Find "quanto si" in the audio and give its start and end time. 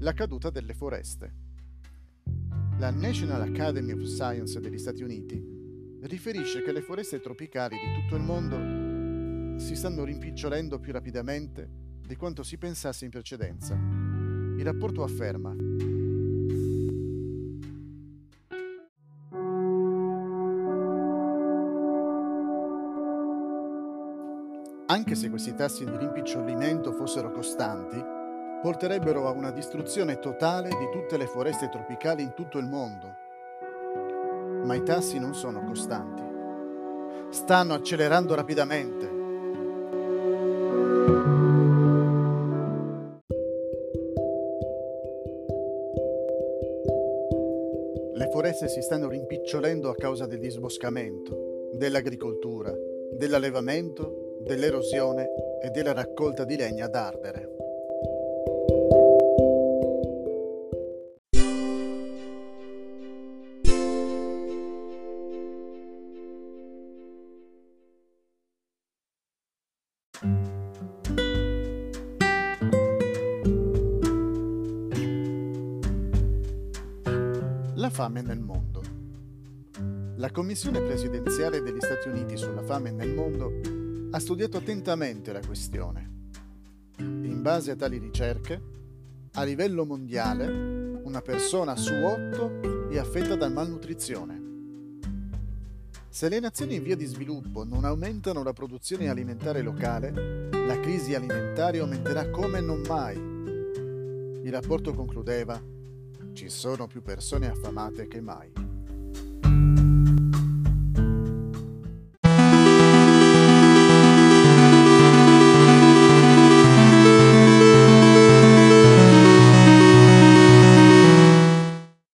12.16-12.56